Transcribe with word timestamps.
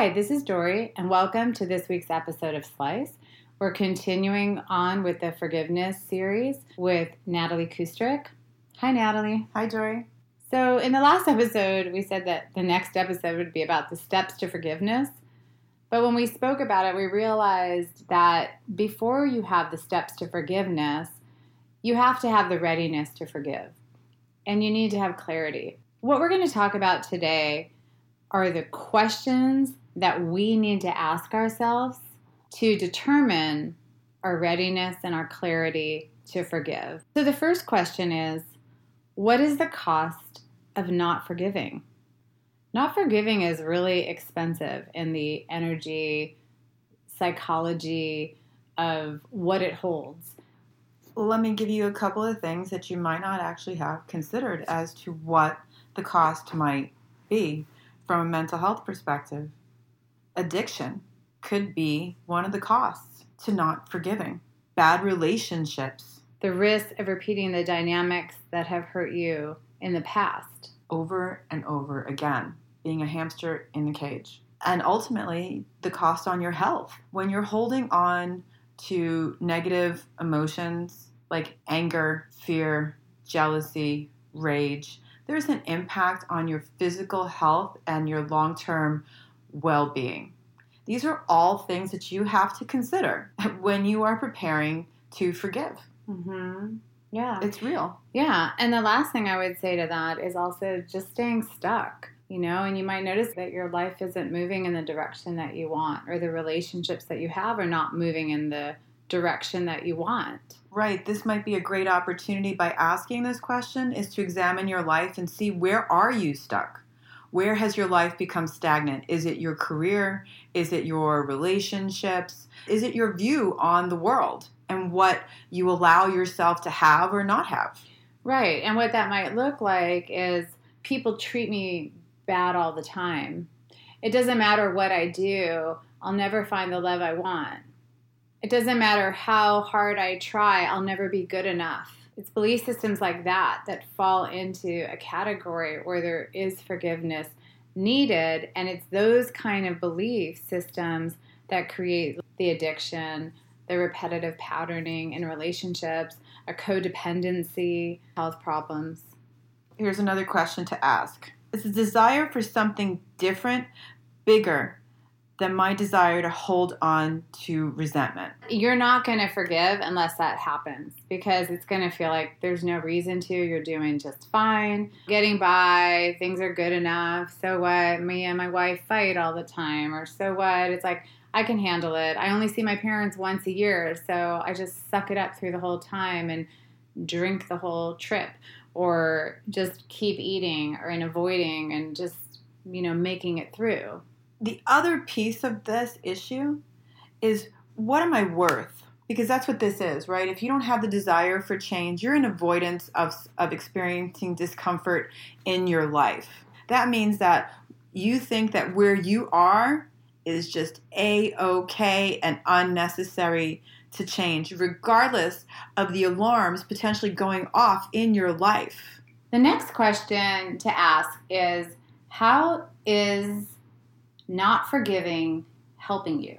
Hi, 0.00 0.08
this 0.08 0.30
is 0.30 0.42
Dory, 0.42 0.94
and 0.96 1.10
welcome 1.10 1.52
to 1.52 1.66
this 1.66 1.86
week's 1.86 2.08
episode 2.08 2.54
of 2.54 2.64
Slice. 2.64 3.12
We're 3.58 3.72
continuing 3.72 4.58
on 4.70 5.02
with 5.02 5.20
the 5.20 5.32
forgiveness 5.32 5.98
series 6.08 6.56
with 6.78 7.10
Natalie 7.26 7.66
Kustrick. 7.66 8.28
Hi, 8.78 8.92
Natalie. 8.92 9.46
Hi, 9.52 9.66
Dory. 9.66 10.06
So, 10.50 10.78
in 10.78 10.92
the 10.92 11.02
last 11.02 11.28
episode, 11.28 11.92
we 11.92 12.00
said 12.00 12.24
that 12.24 12.46
the 12.54 12.62
next 12.62 12.96
episode 12.96 13.36
would 13.36 13.52
be 13.52 13.62
about 13.62 13.90
the 13.90 13.96
steps 13.96 14.38
to 14.38 14.48
forgiveness. 14.48 15.10
But 15.90 16.02
when 16.02 16.14
we 16.14 16.24
spoke 16.24 16.60
about 16.60 16.86
it, 16.86 16.96
we 16.96 17.04
realized 17.04 18.08
that 18.08 18.52
before 18.74 19.26
you 19.26 19.42
have 19.42 19.70
the 19.70 19.76
steps 19.76 20.16
to 20.16 20.28
forgiveness, 20.28 21.10
you 21.82 21.94
have 21.94 22.22
to 22.22 22.30
have 22.30 22.48
the 22.48 22.58
readiness 22.58 23.10
to 23.16 23.26
forgive. 23.26 23.72
And 24.46 24.64
you 24.64 24.70
need 24.70 24.92
to 24.92 24.98
have 24.98 25.18
clarity. 25.18 25.78
What 26.00 26.20
we're 26.20 26.30
going 26.30 26.46
to 26.46 26.54
talk 26.54 26.74
about 26.74 27.02
today 27.02 27.72
are 28.30 28.50
the 28.50 28.62
questions 28.62 29.74
that 29.96 30.22
we 30.22 30.56
need 30.56 30.80
to 30.82 30.96
ask 30.96 31.34
ourselves 31.34 31.98
to 32.54 32.76
determine 32.76 33.76
our 34.22 34.38
readiness 34.38 34.96
and 35.02 35.14
our 35.14 35.26
clarity 35.26 36.10
to 36.26 36.44
forgive. 36.44 37.02
So, 37.14 37.24
the 37.24 37.32
first 37.32 37.66
question 37.66 38.12
is 38.12 38.42
what 39.14 39.40
is 39.40 39.58
the 39.58 39.66
cost 39.66 40.42
of 40.76 40.88
not 40.88 41.26
forgiving? 41.26 41.82
Not 42.72 42.94
forgiving 42.94 43.42
is 43.42 43.60
really 43.60 44.08
expensive 44.08 44.86
in 44.94 45.12
the 45.12 45.44
energy, 45.50 46.36
psychology 47.18 48.38
of 48.78 49.20
what 49.30 49.60
it 49.60 49.74
holds. 49.74 50.36
Let 51.16 51.40
me 51.40 51.52
give 51.54 51.68
you 51.68 51.86
a 51.86 51.92
couple 51.92 52.24
of 52.24 52.40
things 52.40 52.70
that 52.70 52.88
you 52.88 52.96
might 52.96 53.20
not 53.20 53.40
actually 53.40 53.74
have 53.76 54.06
considered 54.06 54.64
as 54.68 54.94
to 54.94 55.12
what 55.12 55.58
the 55.96 56.02
cost 56.02 56.54
might 56.54 56.92
be 57.28 57.66
from 58.06 58.20
a 58.20 58.24
mental 58.24 58.58
health 58.58 58.84
perspective. 58.84 59.50
Addiction 60.40 61.02
could 61.42 61.74
be 61.74 62.16
one 62.24 62.46
of 62.46 62.52
the 62.52 62.58
costs 62.58 63.26
to 63.44 63.52
not 63.52 63.90
forgiving. 63.90 64.40
Bad 64.74 65.04
relationships. 65.04 66.22
The 66.40 66.50
risk 66.50 66.98
of 66.98 67.08
repeating 67.08 67.52
the 67.52 67.62
dynamics 67.62 68.36
that 68.50 68.66
have 68.66 68.84
hurt 68.84 69.12
you 69.12 69.56
in 69.82 69.92
the 69.92 70.00
past. 70.00 70.70
Over 70.88 71.42
and 71.50 71.62
over 71.66 72.04
again, 72.04 72.54
being 72.82 73.02
a 73.02 73.06
hamster 73.06 73.68
in 73.74 73.88
a 73.88 73.92
cage. 73.92 74.40
And 74.64 74.80
ultimately, 74.80 75.66
the 75.82 75.90
cost 75.90 76.26
on 76.26 76.40
your 76.40 76.52
health. 76.52 76.94
When 77.10 77.28
you're 77.28 77.42
holding 77.42 77.90
on 77.90 78.42
to 78.86 79.36
negative 79.40 80.06
emotions 80.22 81.08
like 81.30 81.58
anger, 81.68 82.28
fear, 82.32 82.96
jealousy, 83.26 84.08
rage, 84.32 85.02
there's 85.26 85.50
an 85.50 85.60
impact 85.66 86.24
on 86.30 86.48
your 86.48 86.64
physical 86.78 87.26
health 87.26 87.76
and 87.86 88.08
your 88.08 88.22
long 88.22 88.56
term 88.56 89.04
well 89.52 89.90
being. 89.90 90.32
These 90.86 91.04
are 91.04 91.22
all 91.28 91.58
things 91.58 91.90
that 91.92 92.10
you 92.10 92.24
have 92.24 92.58
to 92.58 92.64
consider 92.64 93.30
when 93.60 93.84
you 93.84 94.02
are 94.02 94.16
preparing 94.16 94.86
to 95.12 95.32
forgive. 95.32 95.76
Mm-hmm. 96.08 96.76
Yeah. 97.12 97.40
It's 97.42 97.62
real. 97.62 98.00
Yeah. 98.12 98.50
And 98.58 98.72
the 98.72 98.80
last 98.80 99.12
thing 99.12 99.28
I 99.28 99.36
would 99.36 99.58
say 99.58 99.76
to 99.76 99.86
that 99.88 100.18
is 100.18 100.36
also 100.36 100.82
just 100.88 101.10
staying 101.10 101.42
stuck, 101.42 102.08
you 102.28 102.38
know, 102.38 102.64
and 102.64 102.78
you 102.78 102.84
might 102.84 103.04
notice 103.04 103.34
that 103.36 103.52
your 103.52 103.68
life 103.70 104.00
isn't 104.00 104.32
moving 104.32 104.66
in 104.66 104.72
the 104.72 104.82
direction 104.82 105.36
that 105.36 105.54
you 105.54 105.68
want, 105.68 106.08
or 106.08 106.18
the 106.18 106.30
relationships 106.30 107.04
that 107.06 107.18
you 107.18 107.28
have 107.28 107.58
are 107.58 107.66
not 107.66 107.96
moving 107.96 108.30
in 108.30 108.48
the 108.48 108.76
direction 109.08 109.64
that 109.66 109.84
you 109.84 109.96
want. 109.96 110.40
Right. 110.70 111.04
This 111.04 111.24
might 111.24 111.44
be 111.44 111.56
a 111.56 111.60
great 111.60 111.88
opportunity 111.88 112.54
by 112.54 112.70
asking 112.70 113.24
this 113.24 113.40
question 113.40 113.92
is 113.92 114.14
to 114.14 114.22
examine 114.22 114.68
your 114.68 114.82
life 114.82 115.18
and 115.18 115.28
see 115.28 115.50
where 115.50 115.90
are 115.90 116.12
you 116.12 116.34
stuck? 116.34 116.79
Where 117.30 117.54
has 117.54 117.76
your 117.76 117.86
life 117.86 118.18
become 118.18 118.46
stagnant? 118.46 119.04
Is 119.08 119.24
it 119.24 119.38
your 119.38 119.54
career? 119.54 120.26
Is 120.54 120.72
it 120.72 120.84
your 120.84 121.24
relationships? 121.24 122.48
Is 122.66 122.82
it 122.82 122.94
your 122.94 123.12
view 123.12 123.56
on 123.58 123.88
the 123.88 123.96
world 123.96 124.48
and 124.68 124.92
what 124.92 125.22
you 125.50 125.70
allow 125.70 126.06
yourself 126.06 126.60
to 126.62 126.70
have 126.70 127.14
or 127.14 127.22
not 127.22 127.46
have? 127.46 127.78
Right. 128.24 128.62
And 128.62 128.76
what 128.76 128.92
that 128.92 129.08
might 129.08 129.34
look 129.34 129.60
like 129.60 130.06
is 130.08 130.46
people 130.82 131.16
treat 131.16 131.48
me 131.48 131.92
bad 132.26 132.56
all 132.56 132.72
the 132.72 132.82
time. 132.82 133.48
It 134.02 134.12
doesn't 134.12 134.38
matter 134.38 134.72
what 134.72 134.92
I 134.92 135.08
do, 135.08 135.76
I'll 136.00 136.12
never 136.12 136.44
find 136.46 136.72
the 136.72 136.80
love 136.80 137.02
I 137.02 137.12
want. 137.12 137.58
It 138.42 138.48
doesn't 138.48 138.78
matter 138.78 139.10
how 139.10 139.60
hard 139.60 139.98
I 139.98 140.16
try, 140.18 140.64
I'll 140.64 140.80
never 140.80 141.08
be 141.08 141.24
good 141.24 141.44
enough. 141.44 141.94
It's 142.20 142.28
belief 142.28 142.66
systems 142.66 143.00
like 143.00 143.24
that 143.24 143.62
that 143.66 143.84
fall 143.96 144.26
into 144.26 144.86
a 144.92 144.96
category 144.98 145.78
where 145.82 146.02
there 146.02 146.28
is 146.34 146.60
forgiveness 146.60 147.26
needed. 147.74 148.50
And 148.54 148.68
it's 148.68 148.84
those 148.90 149.30
kind 149.30 149.66
of 149.66 149.80
belief 149.80 150.42
systems 150.46 151.14
that 151.48 151.70
create 151.70 152.20
the 152.36 152.50
addiction, 152.50 153.32
the 153.68 153.78
repetitive 153.78 154.36
patterning 154.36 155.14
in 155.14 155.24
relationships, 155.24 156.16
a 156.46 156.52
codependency, 156.52 158.00
health 158.18 158.38
problems. 158.42 159.00
Here's 159.78 159.98
another 159.98 160.26
question 160.26 160.66
to 160.66 160.84
ask 160.84 161.32
Is 161.54 161.62
the 161.62 161.70
desire 161.70 162.30
for 162.30 162.42
something 162.42 163.00
different, 163.16 163.64
bigger, 164.26 164.78
than 165.40 165.54
my 165.54 165.74
desire 165.74 166.22
to 166.22 166.28
hold 166.28 166.76
on 166.80 167.24
to 167.32 167.70
resentment. 167.70 168.32
You're 168.48 168.76
not 168.76 169.04
going 169.04 169.18
to 169.18 169.28
forgive 169.28 169.80
unless 169.80 170.16
that 170.18 170.38
happens 170.38 170.92
because 171.08 171.48
it's 171.50 171.64
going 171.64 171.80
to 171.80 171.90
feel 171.90 172.10
like 172.10 172.36
there's 172.40 172.62
no 172.62 172.78
reason 172.78 173.18
to. 173.20 173.34
You're 173.34 173.62
doing 173.62 173.98
just 173.98 174.30
fine, 174.30 174.92
getting 175.08 175.38
by, 175.38 176.14
things 176.18 176.40
are 176.40 176.52
good 176.52 176.72
enough. 176.72 177.34
So 177.40 177.58
what? 177.58 178.02
Me 178.02 178.26
and 178.26 178.36
my 178.36 178.48
wife 178.48 178.80
fight 178.86 179.16
all 179.16 179.34
the 179.34 179.42
time, 179.42 179.94
or 179.94 180.06
so 180.06 180.34
what? 180.34 180.70
It's 180.70 180.84
like, 180.84 181.04
I 181.32 181.42
can 181.42 181.58
handle 181.58 181.94
it. 181.94 182.16
I 182.16 182.30
only 182.32 182.48
see 182.48 182.62
my 182.62 182.76
parents 182.76 183.16
once 183.16 183.46
a 183.46 183.52
year, 183.52 183.96
so 184.06 184.42
I 184.44 184.52
just 184.52 184.90
suck 184.90 185.10
it 185.10 185.16
up 185.16 185.36
through 185.36 185.52
the 185.52 185.60
whole 185.60 185.78
time 185.78 186.28
and 186.28 186.46
drink 187.06 187.48
the 187.48 187.56
whole 187.56 187.94
trip, 187.94 188.30
or 188.74 189.40
just 189.48 189.88
keep 189.88 190.18
eating 190.18 190.76
or 190.82 190.90
in 190.90 191.02
avoiding 191.02 191.72
and 191.72 191.96
just, 191.96 192.16
you 192.70 192.82
know, 192.82 192.92
making 192.92 193.38
it 193.38 193.54
through 193.54 194.02
the 194.40 194.60
other 194.66 195.00
piece 195.00 195.44
of 195.44 195.64
this 195.64 195.98
issue 196.02 196.60
is 197.20 197.48
what 197.74 198.02
am 198.02 198.14
I 198.14 198.24
worth? 198.24 198.82
Because 199.08 199.28
that's 199.28 199.48
what 199.48 199.58
this 199.58 199.80
is, 199.80 200.08
right? 200.08 200.28
If 200.28 200.42
you 200.42 200.48
don't 200.48 200.60
have 200.60 200.82
the 200.82 200.88
desire 200.88 201.40
for 201.40 201.58
change, 201.58 202.02
you're 202.02 202.14
in 202.14 202.24
avoidance 202.24 202.90
of, 202.94 203.12
of 203.38 203.52
experiencing 203.52 204.34
discomfort 204.34 205.10
in 205.44 205.66
your 205.66 205.86
life. 205.86 206.28
That 206.68 206.88
means 206.88 207.18
that 207.18 207.52
you 207.92 208.20
think 208.20 208.52
that 208.52 208.74
where 208.74 208.94
you 208.94 209.28
are 209.32 209.88
is 210.24 210.50
just 210.50 210.80
a 210.96 211.34
okay 211.34 212.20
and 212.22 212.38
unnecessary 212.46 213.62
to 213.92 214.06
change, 214.06 214.52
regardless 214.52 215.44
of 215.76 215.92
the 215.92 216.04
alarms 216.04 216.62
potentially 216.62 217.10
going 217.10 217.48
off 217.52 217.88
in 217.92 218.14
your 218.14 218.32
life. 218.32 219.00
The 219.32 219.38
next 219.38 219.74
question 219.74 220.58
to 220.58 220.78
ask 220.78 221.18
is 221.28 221.74
How 222.08 222.68
is 222.86 223.46
not 224.30 224.70
forgiving 224.70 225.44
helping 225.76 226.22
you? 226.22 226.38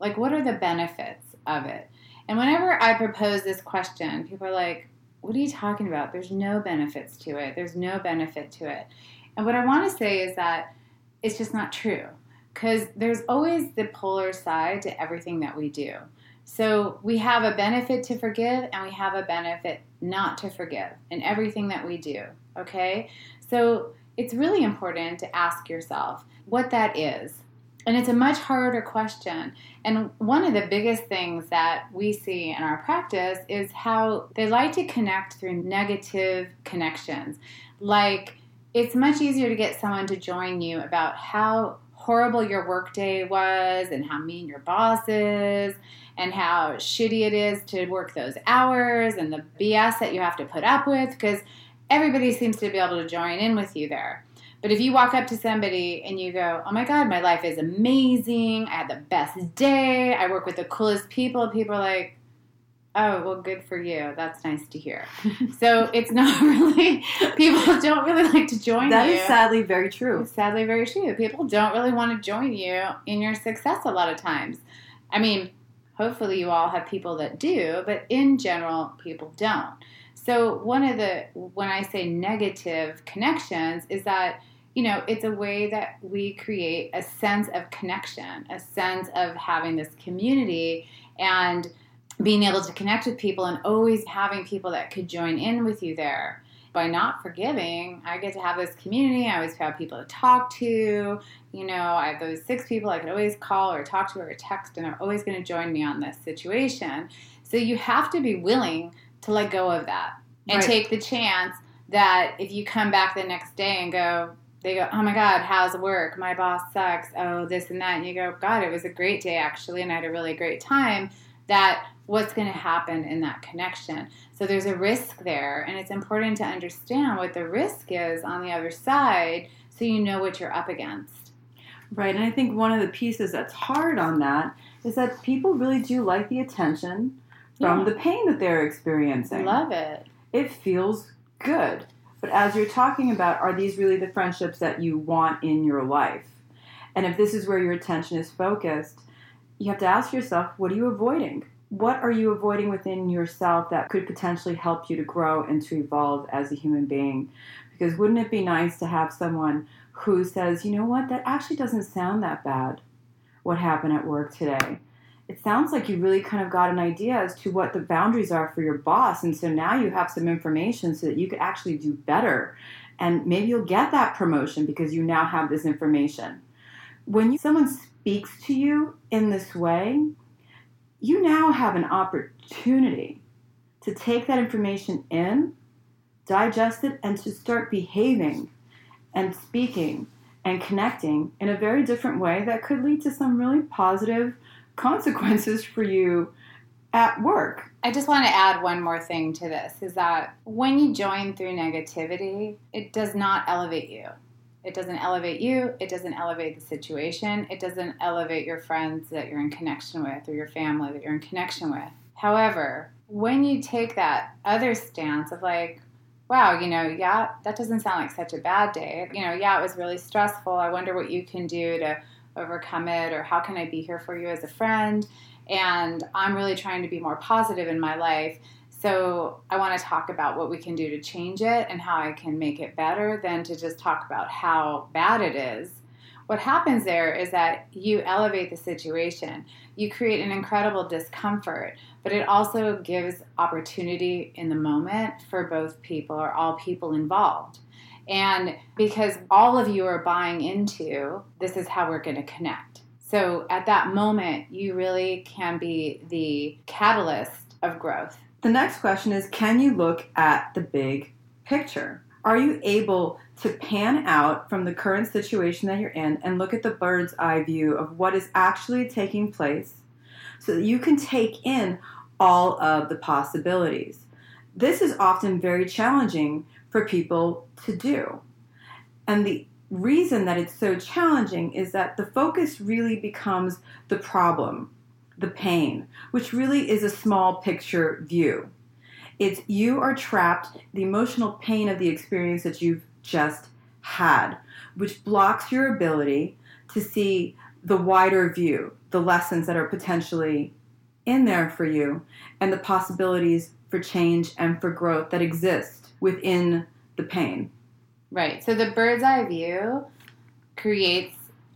Like, 0.00 0.16
what 0.16 0.32
are 0.32 0.42
the 0.42 0.54
benefits 0.54 1.24
of 1.46 1.64
it? 1.64 1.88
And 2.28 2.36
whenever 2.36 2.82
I 2.82 2.94
propose 2.94 3.42
this 3.42 3.60
question, 3.60 4.26
people 4.26 4.46
are 4.46 4.52
like, 4.52 4.88
what 5.20 5.36
are 5.36 5.38
you 5.38 5.50
talking 5.50 5.88
about? 5.88 6.12
There's 6.12 6.30
no 6.30 6.60
benefits 6.60 7.16
to 7.18 7.36
it. 7.36 7.54
There's 7.54 7.76
no 7.76 7.98
benefit 7.98 8.50
to 8.52 8.68
it. 8.68 8.86
And 9.36 9.46
what 9.46 9.54
I 9.54 9.64
want 9.64 9.90
to 9.90 9.96
say 9.96 10.22
is 10.22 10.34
that 10.36 10.74
it's 11.22 11.38
just 11.38 11.54
not 11.54 11.72
true 11.72 12.06
because 12.52 12.86
there's 12.96 13.20
always 13.28 13.72
the 13.72 13.86
polar 13.86 14.32
side 14.32 14.82
to 14.82 15.00
everything 15.00 15.40
that 15.40 15.56
we 15.56 15.68
do. 15.68 15.94
So 16.44 16.98
we 17.02 17.18
have 17.18 17.44
a 17.44 17.56
benefit 17.56 18.02
to 18.04 18.18
forgive 18.18 18.68
and 18.72 18.84
we 18.84 18.90
have 18.92 19.14
a 19.14 19.22
benefit 19.22 19.80
not 20.00 20.38
to 20.38 20.50
forgive 20.50 20.90
in 21.10 21.22
everything 21.22 21.68
that 21.68 21.86
we 21.86 21.96
do. 21.96 22.24
Okay? 22.58 23.10
So 23.48 23.92
it's 24.16 24.34
really 24.34 24.64
important 24.64 25.20
to 25.20 25.36
ask 25.36 25.68
yourself 25.68 26.24
what 26.50 26.70
that 26.70 26.96
is. 26.98 27.32
And 27.86 27.96
it's 27.96 28.08
a 28.08 28.14
much 28.14 28.38
harder 28.38 28.82
question. 28.82 29.54
And 29.84 30.10
one 30.18 30.44
of 30.44 30.52
the 30.52 30.66
biggest 30.68 31.04
things 31.04 31.48
that 31.48 31.86
we 31.92 32.12
see 32.12 32.50
in 32.50 32.62
our 32.62 32.78
practice 32.78 33.38
is 33.48 33.72
how 33.72 34.28
they 34.34 34.48
like 34.48 34.72
to 34.72 34.84
connect 34.84 35.34
through 35.34 35.54
negative 35.54 36.48
connections. 36.64 37.38
Like, 37.80 38.36
it's 38.74 38.94
much 38.94 39.20
easier 39.20 39.48
to 39.48 39.56
get 39.56 39.80
someone 39.80 40.06
to 40.08 40.16
join 40.16 40.60
you 40.60 40.80
about 40.80 41.16
how 41.16 41.78
horrible 41.94 42.42
your 42.42 42.68
workday 42.68 43.24
was 43.24 43.88
and 43.90 44.04
how 44.04 44.18
mean 44.18 44.46
your 44.46 44.60
boss 44.60 45.08
is 45.08 45.74
and 46.16 46.32
how 46.32 46.74
shitty 46.74 47.26
it 47.26 47.32
is 47.32 47.62
to 47.64 47.86
work 47.86 48.14
those 48.14 48.34
hours 48.46 49.14
and 49.14 49.32
the 49.32 49.44
BS 49.58 49.98
that 49.98 50.14
you 50.14 50.20
have 50.20 50.36
to 50.36 50.44
put 50.44 50.64
up 50.64 50.86
with 50.86 51.10
because 51.10 51.40
everybody 51.88 52.32
seems 52.32 52.56
to 52.58 52.70
be 52.70 52.78
able 52.78 53.02
to 53.02 53.08
join 53.08 53.38
in 53.38 53.56
with 53.56 53.74
you 53.74 53.88
there. 53.88 54.24
But 54.62 54.70
if 54.70 54.80
you 54.80 54.92
walk 54.92 55.14
up 55.14 55.26
to 55.28 55.36
somebody 55.36 56.02
and 56.04 56.20
you 56.20 56.32
go, 56.32 56.62
oh 56.66 56.72
my 56.72 56.84
God, 56.84 57.08
my 57.08 57.20
life 57.20 57.44
is 57.44 57.56
amazing. 57.58 58.66
I 58.66 58.70
had 58.70 58.88
the 58.90 58.96
best 58.96 59.54
day. 59.54 60.14
I 60.14 60.30
work 60.30 60.44
with 60.44 60.56
the 60.56 60.64
coolest 60.64 61.08
people. 61.08 61.48
People 61.48 61.74
are 61.76 61.80
like, 61.80 62.16
Oh, 62.96 63.22
well, 63.22 63.40
good 63.40 63.62
for 63.62 63.80
you. 63.80 64.12
That's 64.16 64.42
nice 64.42 64.66
to 64.66 64.78
hear. 64.78 65.06
so 65.60 65.88
it's 65.94 66.10
not 66.10 66.40
really, 66.42 67.04
people 67.36 67.80
don't 67.80 68.04
really 68.04 68.28
like 68.28 68.48
to 68.48 68.60
join 68.60 68.88
That 68.88 69.06
you. 69.06 69.14
is 69.14 69.20
sadly 69.28 69.62
very 69.62 69.88
true. 69.88 70.22
It's 70.22 70.32
sadly 70.32 70.64
very 70.64 70.84
true. 70.86 71.14
People 71.14 71.44
don't 71.44 71.72
really 71.72 71.92
want 71.92 72.10
to 72.20 72.26
join 72.30 72.52
you 72.52 72.82
in 73.06 73.20
your 73.22 73.36
success 73.36 73.82
a 73.84 73.92
lot 73.92 74.12
of 74.12 74.16
times. 74.16 74.56
I 75.12 75.20
mean, 75.20 75.50
hopefully 75.94 76.40
you 76.40 76.50
all 76.50 76.68
have 76.68 76.86
people 76.88 77.16
that 77.18 77.38
do, 77.38 77.84
but 77.86 78.06
in 78.08 78.38
general, 78.38 78.92
people 78.98 79.32
don't. 79.36 79.74
So 80.14 80.56
one 80.56 80.82
of 80.82 80.96
the 80.96 81.26
when 81.34 81.68
I 81.68 81.82
say 81.82 82.08
negative 82.08 83.04
connections 83.04 83.84
is 83.88 84.02
that 84.02 84.40
you 84.80 84.84
know 84.84 85.04
it's 85.06 85.24
a 85.24 85.30
way 85.30 85.68
that 85.68 85.98
we 86.00 86.32
create 86.32 86.88
a 86.94 87.02
sense 87.02 87.48
of 87.52 87.70
connection, 87.70 88.46
a 88.48 88.58
sense 88.58 89.10
of 89.14 89.36
having 89.36 89.76
this 89.76 89.90
community 90.02 90.88
and 91.18 91.70
being 92.22 92.44
able 92.44 92.62
to 92.62 92.72
connect 92.72 93.04
with 93.04 93.18
people 93.18 93.44
and 93.44 93.58
always 93.62 94.06
having 94.06 94.42
people 94.46 94.70
that 94.70 94.90
could 94.90 95.06
join 95.06 95.38
in 95.38 95.66
with 95.66 95.82
you 95.82 95.94
there. 95.94 96.42
By 96.72 96.86
not 96.86 97.22
forgiving, 97.22 98.00
I 98.06 98.16
get 98.16 98.32
to 98.32 98.40
have 98.40 98.56
this 98.56 98.74
community. 98.76 99.26
I 99.26 99.34
always 99.34 99.52
have 99.56 99.76
people 99.76 99.98
to 99.98 100.06
talk 100.06 100.48
to. 100.54 101.20
You 101.52 101.66
know, 101.66 101.74
I 101.74 102.12
have 102.12 102.20
those 102.20 102.42
six 102.42 102.66
people 102.66 102.88
I 102.88 103.00
can 103.00 103.10
always 103.10 103.36
call 103.36 103.74
or 103.74 103.84
talk 103.84 104.10
to 104.14 104.20
or 104.20 104.32
text, 104.32 104.78
and 104.78 104.86
they're 104.86 104.96
always 104.98 105.22
going 105.22 105.36
to 105.36 105.44
join 105.44 105.74
me 105.74 105.82
on 105.82 106.00
this 106.00 106.16
situation. 106.24 107.10
So 107.42 107.58
you 107.58 107.76
have 107.76 108.10
to 108.12 108.20
be 108.22 108.36
willing 108.36 108.94
to 109.22 109.32
let 109.32 109.50
go 109.50 109.70
of 109.70 109.84
that 109.84 110.14
and 110.48 110.56
Right. 110.60 110.66
take 110.66 110.88
the 110.88 110.98
chance 110.98 111.54
that 111.90 112.36
if 112.38 112.50
you 112.50 112.64
come 112.64 112.90
back 112.90 113.14
the 113.14 113.24
next 113.24 113.56
day 113.56 113.82
and 113.82 113.92
go, 113.92 114.36
they 114.62 114.74
go, 114.74 114.88
oh 114.92 115.02
my 115.02 115.14
God, 115.14 115.40
how's 115.40 115.76
work? 115.76 116.18
My 116.18 116.34
boss 116.34 116.60
sucks. 116.72 117.08
Oh, 117.16 117.46
this 117.46 117.70
and 117.70 117.80
that. 117.80 117.96
And 117.96 118.06
you 118.06 118.14
go, 118.14 118.34
God, 118.40 118.62
it 118.62 118.70
was 118.70 118.84
a 118.84 118.90
great 118.90 119.22
day 119.22 119.36
actually, 119.36 119.82
and 119.82 119.90
I 119.90 119.96
had 119.96 120.04
a 120.04 120.10
really 120.10 120.34
great 120.34 120.60
time. 120.60 121.10
That 121.46 121.86
what's 122.06 122.32
going 122.32 122.46
to 122.46 122.52
happen 122.58 123.04
in 123.04 123.20
that 123.20 123.40
connection. 123.42 124.08
So 124.38 124.46
there's 124.46 124.66
a 124.66 124.74
risk 124.76 125.18
there, 125.24 125.64
and 125.68 125.78
it's 125.78 125.90
important 125.90 126.36
to 126.38 126.44
understand 126.44 127.18
what 127.18 127.32
the 127.34 127.48
risk 127.48 127.86
is 127.90 128.22
on 128.24 128.42
the 128.42 128.52
other 128.52 128.70
side 128.70 129.48
so 129.70 129.84
you 129.84 130.00
know 130.00 130.20
what 130.20 130.40
you're 130.40 130.52
up 130.52 130.68
against. 130.68 131.32
Right, 131.92 132.14
and 132.14 132.22
I 132.22 132.30
think 132.30 132.56
one 132.56 132.70
of 132.72 132.80
the 132.80 132.88
pieces 132.88 133.32
that's 133.32 133.52
hard 133.52 133.98
on 133.98 134.18
that 134.20 134.54
is 134.84 134.94
that 134.96 135.22
people 135.22 135.54
really 135.54 135.80
do 135.82 136.04
like 136.04 136.28
the 136.28 136.40
attention 136.40 137.20
from 137.58 137.80
Yeah. 137.80 137.84
the 137.84 137.92
pain 137.92 138.26
that 138.26 138.38
they're 138.38 138.64
experiencing. 138.66 139.44
Love 139.44 139.72
it. 139.72 140.06
it 140.32 140.50
feels 140.52 141.10
good. 141.40 141.86
But 142.20 142.30
as 142.30 142.54
you're 142.54 142.66
talking 142.66 143.10
about, 143.12 143.40
are 143.40 143.52
these 143.52 143.78
really 143.78 143.96
the 143.96 144.08
friendships 144.08 144.58
that 144.58 144.82
you 144.82 144.98
want 144.98 145.42
in 145.42 145.64
your 145.64 145.82
life? 145.82 146.26
And 146.94 147.06
if 147.06 147.16
this 147.16 147.34
is 147.34 147.46
where 147.46 147.58
your 147.58 147.72
attention 147.72 148.18
is 148.18 148.30
focused, 148.30 149.00
you 149.58 149.70
have 149.70 149.78
to 149.80 149.86
ask 149.86 150.12
yourself, 150.12 150.52
what 150.56 150.72
are 150.72 150.76
you 150.76 150.86
avoiding? 150.86 151.44
What 151.68 151.96
are 152.02 152.10
you 152.10 152.32
avoiding 152.32 152.68
within 152.68 153.08
yourself 153.08 153.70
that 153.70 153.88
could 153.88 154.06
potentially 154.06 154.54
help 154.54 154.90
you 154.90 154.96
to 154.96 155.04
grow 155.04 155.44
and 155.44 155.62
to 155.62 155.76
evolve 155.76 156.28
as 156.32 156.50
a 156.50 156.56
human 156.56 156.86
being? 156.86 157.30
Because 157.70 157.96
wouldn't 157.96 158.18
it 158.18 158.30
be 158.30 158.42
nice 158.42 158.78
to 158.80 158.86
have 158.86 159.12
someone 159.12 159.68
who 159.92 160.24
says, 160.24 160.64
you 160.64 160.72
know 160.72 160.84
what, 160.84 161.08
that 161.08 161.22
actually 161.24 161.56
doesn't 161.56 161.84
sound 161.84 162.22
that 162.22 162.42
bad, 162.42 162.80
what 163.44 163.58
happened 163.58 163.92
at 163.92 164.06
work 164.06 164.34
today? 164.34 164.78
It 165.30 165.40
sounds 165.44 165.70
like 165.70 165.88
you 165.88 165.96
really 165.98 166.22
kind 166.22 166.44
of 166.44 166.50
got 166.50 166.70
an 166.70 166.80
idea 166.80 167.14
as 167.14 167.36
to 167.42 167.52
what 167.52 167.72
the 167.72 167.78
boundaries 167.78 168.32
are 168.32 168.50
for 168.52 168.62
your 168.62 168.78
boss. 168.78 169.22
And 169.22 169.36
so 169.36 169.48
now 169.48 169.80
you 169.80 169.88
have 169.88 170.10
some 170.10 170.26
information 170.26 170.92
so 170.92 171.06
that 171.06 171.18
you 171.18 171.28
could 171.28 171.38
actually 171.38 171.78
do 171.78 171.94
better. 171.94 172.56
And 172.98 173.24
maybe 173.26 173.46
you'll 173.46 173.64
get 173.64 173.92
that 173.92 174.16
promotion 174.16 174.66
because 174.66 174.92
you 174.92 175.04
now 175.04 175.24
have 175.24 175.48
this 175.48 175.64
information. 175.64 176.42
When 177.04 177.30
you, 177.30 177.38
someone 177.38 177.68
speaks 177.68 178.42
to 178.46 178.54
you 178.54 178.98
in 179.12 179.30
this 179.30 179.54
way, 179.54 180.04
you 180.98 181.22
now 181.22 181.52
have 181.52 181.76
an 181.76 181.84
opportunity 181.84 183.22
to 183.82 183.94
take 183.94 184.26
that 184.26 184.40
information 184.40 185.04
in, 185.10 185.54
digest 186.26 186.82
it, 186.82 186.98
and 187.04 187.16
to 187.18 187.30
start 187.30 187.70
behaving 187.70 188.50
and 189.14 189.32
speaking 189.32 190.08
and 190.44 190.60
connecting 190.60 191.30
in 191.38 191.50
a 191.50 191.56
very 191.56 191.84
different 191.84 192.18
way 192.18 192.42
that 192.46 192.64
could 192.64 192.82
lead 192.82 193.00
to 193.02 193.12
some 193.12 193.38
really 193.38 193.62
positive 193.62 194.34
consequences 194.80 195.64
for 195.64 195.82
you 195.82 196.32
at 196.92 197.20
work. 197.22 197.70
I 197.82 197.92
just 197.92 198.08
want 198.08 198.24
to 198.24 198.34
add 198.34 198.62
one 198.62 198.80
more 198.80 198.98
thing 198.98 199.32
to 199.34 199.48
this 199.48 199.74
is 199.82 199.92
that 199.94 200.34
when 200.44 200.78
you 200.78 200.94
join 200.94 201.34
through 201.34 201.54
negativity, 201.54 202.56
it 202.72 202.92
does 202.92 203.14
not 203.14 203.44
elevate 203.46 203.90
you. 203.90 204.06
It 204.64 204.74
doesn't 204.74 204.98
elevate 204.98 205.40
you, 205.40 205.72
it 205.80 205.88
doesn't 205.88 206.14
elevate 206.14 206.58
the 206.58 206.66
situation, 206.66 207.46
it 207.50 207.60
doesn't 207.60 207.94
elevate 208.00 208.46
your 208.46 208.58
friends 208.58 209.08
that 209.08 209.28
you're 209.28 209.40
in 209.40 209.50
connection 209.50 210.02
with 210.02 210.28
or 210.28 210.34
your 210.34 210.48
family 210.48 210.92
that 210.92 211.02
you're 211.02 211.14
in 211.14 211.20
connection 211.20 211.70
with. 211.70 211.90
However, 212.14 212.90
when 213.08 213.42
you 213.42 213.62
take 213.62 213.94
that 213.96 214.34
other 214.44 214.74
stance 214.74 215.32
of 215.32 215.40
like, 215.40 215.80
wow, 216.28 216.60
you 216.60 216.68
know, 216.68 216.82
yeah, 216.82 217.30
that 217.44 217.56
doesn't 217.56 217.80
sound 217.80 218.02
like 218.02 218.10
such 218.10 218.34
a 218.34 218.38
bad 218.38 218.72
day. 218.72 219.08
You 219.14 219.24
know, 219.24 219.32
yeah, 219.32 219.58
it 219.58 219.62
was 219.62 219.76
really 219.76 219.98
stressful. 219.98 220.52
I 220.52 220.68
wonder 220.68 220.94
what 220.94 221.10
you 221.10 221.24
can 221.24 221.46
do 221.46 221.78
to 221.78 222.02
overcome 222.40 222.88
it 222.88 223.12
or 223.12 223.22
how 223.22 223.40
can 223.40 223.56
I 223.56 223.68
be 223.68 223.82
here 223.82 224.00
for 224.00 224.18
you 224.18 224.28
as 224.28 224.42
a 224.42 224.48
friend? 224.48 225.06
and 225.50 226.04
I'm 226.14 226.36
really 226.36 226.54
trying 226.54 226.82
to 226.82 226.88
be 226.88 227.00
more 227.00 227.16
positive 227.16 227.68
in 227.68 227.78
my 227.78 227.96
life. 227.96 228.38
So 228.70 229.42
I 229.50 229.58
want 229.58 229.78
to 229.78 229.84
talk 229.84 230.08
about 230.08 230.38
what 230.38 230.48
we 230.48 230.56
can 230.56 230.74
do 230.74 230.88
to 230.90 231.00
change 231.00 231.42
it 231.42 231.66
and 231.68 231.80
how 231.80 232.00
I 232.00 232.12
can 232.12 232.38
make 232.38 232.60
it 232.60 232.76
better 232.76 233.20
than 233.22 233.42
to 233.44 233.56
just 233.56 233.78
talk 233.78 234.06
about 234.06 234.30
how 234.30 234.88
bad 234.94 235.20
it 235.20 235.36
is. 235.36 235.70
What 236.26 236.38
happens 236.38 236.84
there 236.84 237.12
is 237.12 237.32
that 237.32 237.66
you 237.72 238.00
elevate 238.02 238.50
the 238.50 238.56
situation. 238.56 239.44
You 239.74 239.90
create 239.90 240.20
an 240.20 240.30
incredible 240.30 240.86
discomfort, 240.86 241.76
but 242.04 242.12
it 242.12 242.28
also 242.28 242.80
gives 242.80 243.16
opportunity 243.36 244.32
in 244.36 244.48
the 244.48 244.54
moment 244.54 245.14
for 245.28 245.48
both 245.48 245.82
people 245.82 246.16
or 246.16 246.32
all 246.32 246.54
people 246.54 246.94
involved. 246.94 247.58
And 248.08 248.56
because 248.76 249.14
all 249.30 249.58
of 249.58 249.68
you 249.68 249.86
are 249.86 250.02
buying 250.02 250.40
into 250.40 251.22
this 251.38 251.56
is 251.56 251.68
how 251.68 251.88
we're 251.88 252.02
going 252.02 252.16
to 252.16 252.22
connect. 252.24 252.80
So 253.10 253.46
at 253.50 253.66
that 253.66 253.92
moment, 253.92 254.46
you 254.50 254.74
really 254.74 255.24
can 255.26 255.58
be 255.58 256.00
the 256.08 256.58
catalyst 256.66 257.56
of 257.62 257.78
growth. 257.78 258.16
The 258.42 258.50
next 258.50 258.78
question 258.78 259.12
is 259.12 259.28
Can 259.30 259.60
you 259.60 259.74
look 259.74 260.06
at 260.16 260.54
the 260.54 260.60
big 260.60 261.12
picture? 261.44 262.02
Are 262.24 262.38
you 262.38 262.60
able 262.62 263.18
to 263.42 263.48
pan 263.48 264.06
out 264.06 264.48
from 264.48 264.64
the 264.64 264.74
current 264.74 265.08
situation 265.08 265.68
that 265.68 265.80
you're 265.80 265.90
in 265.90 266.18
and 266.22 266.38
look 266.38 266.52
at 266.54 266.62
the 266.62 266.70
bird's 266.70 267.14
eye 267.18 267.42
view 267.42 267.74
of 267.74 267.98
what 267.98 268.14
is 268.14 268.28
actually 268.34 268.88
taking 268.88 269.32
place 269.32 269.74
so 270.38 270.54
that 270.54 270.64
you 270.64 270.78
can 270.78 270.96
take 270.96 271.44
in 271.44 271.78
all 272.18 272.60
of 272.62 272.88
the 272.88 272.96
possibilities? 272.96 274.06
This 274.54 274.82
is 274.82 274.96
often 274.98 275.40
very 275.40 275.64
challenging 275.64 276.46
for 276.70 276.86
people 276.86 277.46
to 277.66 277.76
do. 277.76 278.20
And 279.06 279.26
the 279.26 279.46
reason 279.70 280.24
that 280.24 280.38
it's 280.38 280.54
so 280.54 280.76
challenging 280.76 281.52
is 281.52 281.72
that 281.72 281.96
the 281.96 282.06
focus 282.06 282.60
really 282.60 282.96
becomes 282.96 283.58
the 283.88 283.96
problem, 283.96 284.70
the 285.18 285.28
pain, 285.28 285.86
which 286.10 286.32
really 286.32 286.70
is 286.70 286.82
a 286.82 286.90
small 286.90 287.36
picture 287.36 288.02
view. 288.06 288.50
It's 289.18 289.42
you 289.46 289.80
are 289.80 289.94
trapped, 289.94 290.58
the 290.72 290.82
emotional 290.82 291.32
pain 291.32 291.68
of 291.68 291.78
the 291.78 291.88
experience 291.88 292.42
that 292.44 292.62
you've 292.62 292.84
just 293.02 293.48
had, 293.82 294.36
which 294.76 295.04
blocks 295.04 295.52
your 295.52 295.74
ability 295.74 296.36
to 296.72 296.80
see 296.80 297.36
the 297.62 297.76
wider 297.76 298.32
view, 298.32 298.72
the 298.90 299.00
lessons 299.00 299.46
that 299.46 299.56
are 299.56 299.66
potentially 299.66 300.52
in 301.04 301.24
there 301.24 301.50
for 301.50 301.64
you, 301.64 302.02
and 302.40 302.52
the 302.52 302.58
possibilities 302.58 303.50
for 303.68 303.78
change 303.78 304.32
and 304.38 304.60
for 304.60 304.70
growth 304.70 305.10
that 305.10 305.22
exist 305.22 305.89
within 306.00 306.66
the 306.96 307.02
pain. 307.02 307.50
Right. 308.10 308.42
So 308.42 308.54
the 308.54 308.72
bird's 308.72 309.02
eye 309.02 309.24
view 309.24 309.84
creates 310.56 311.14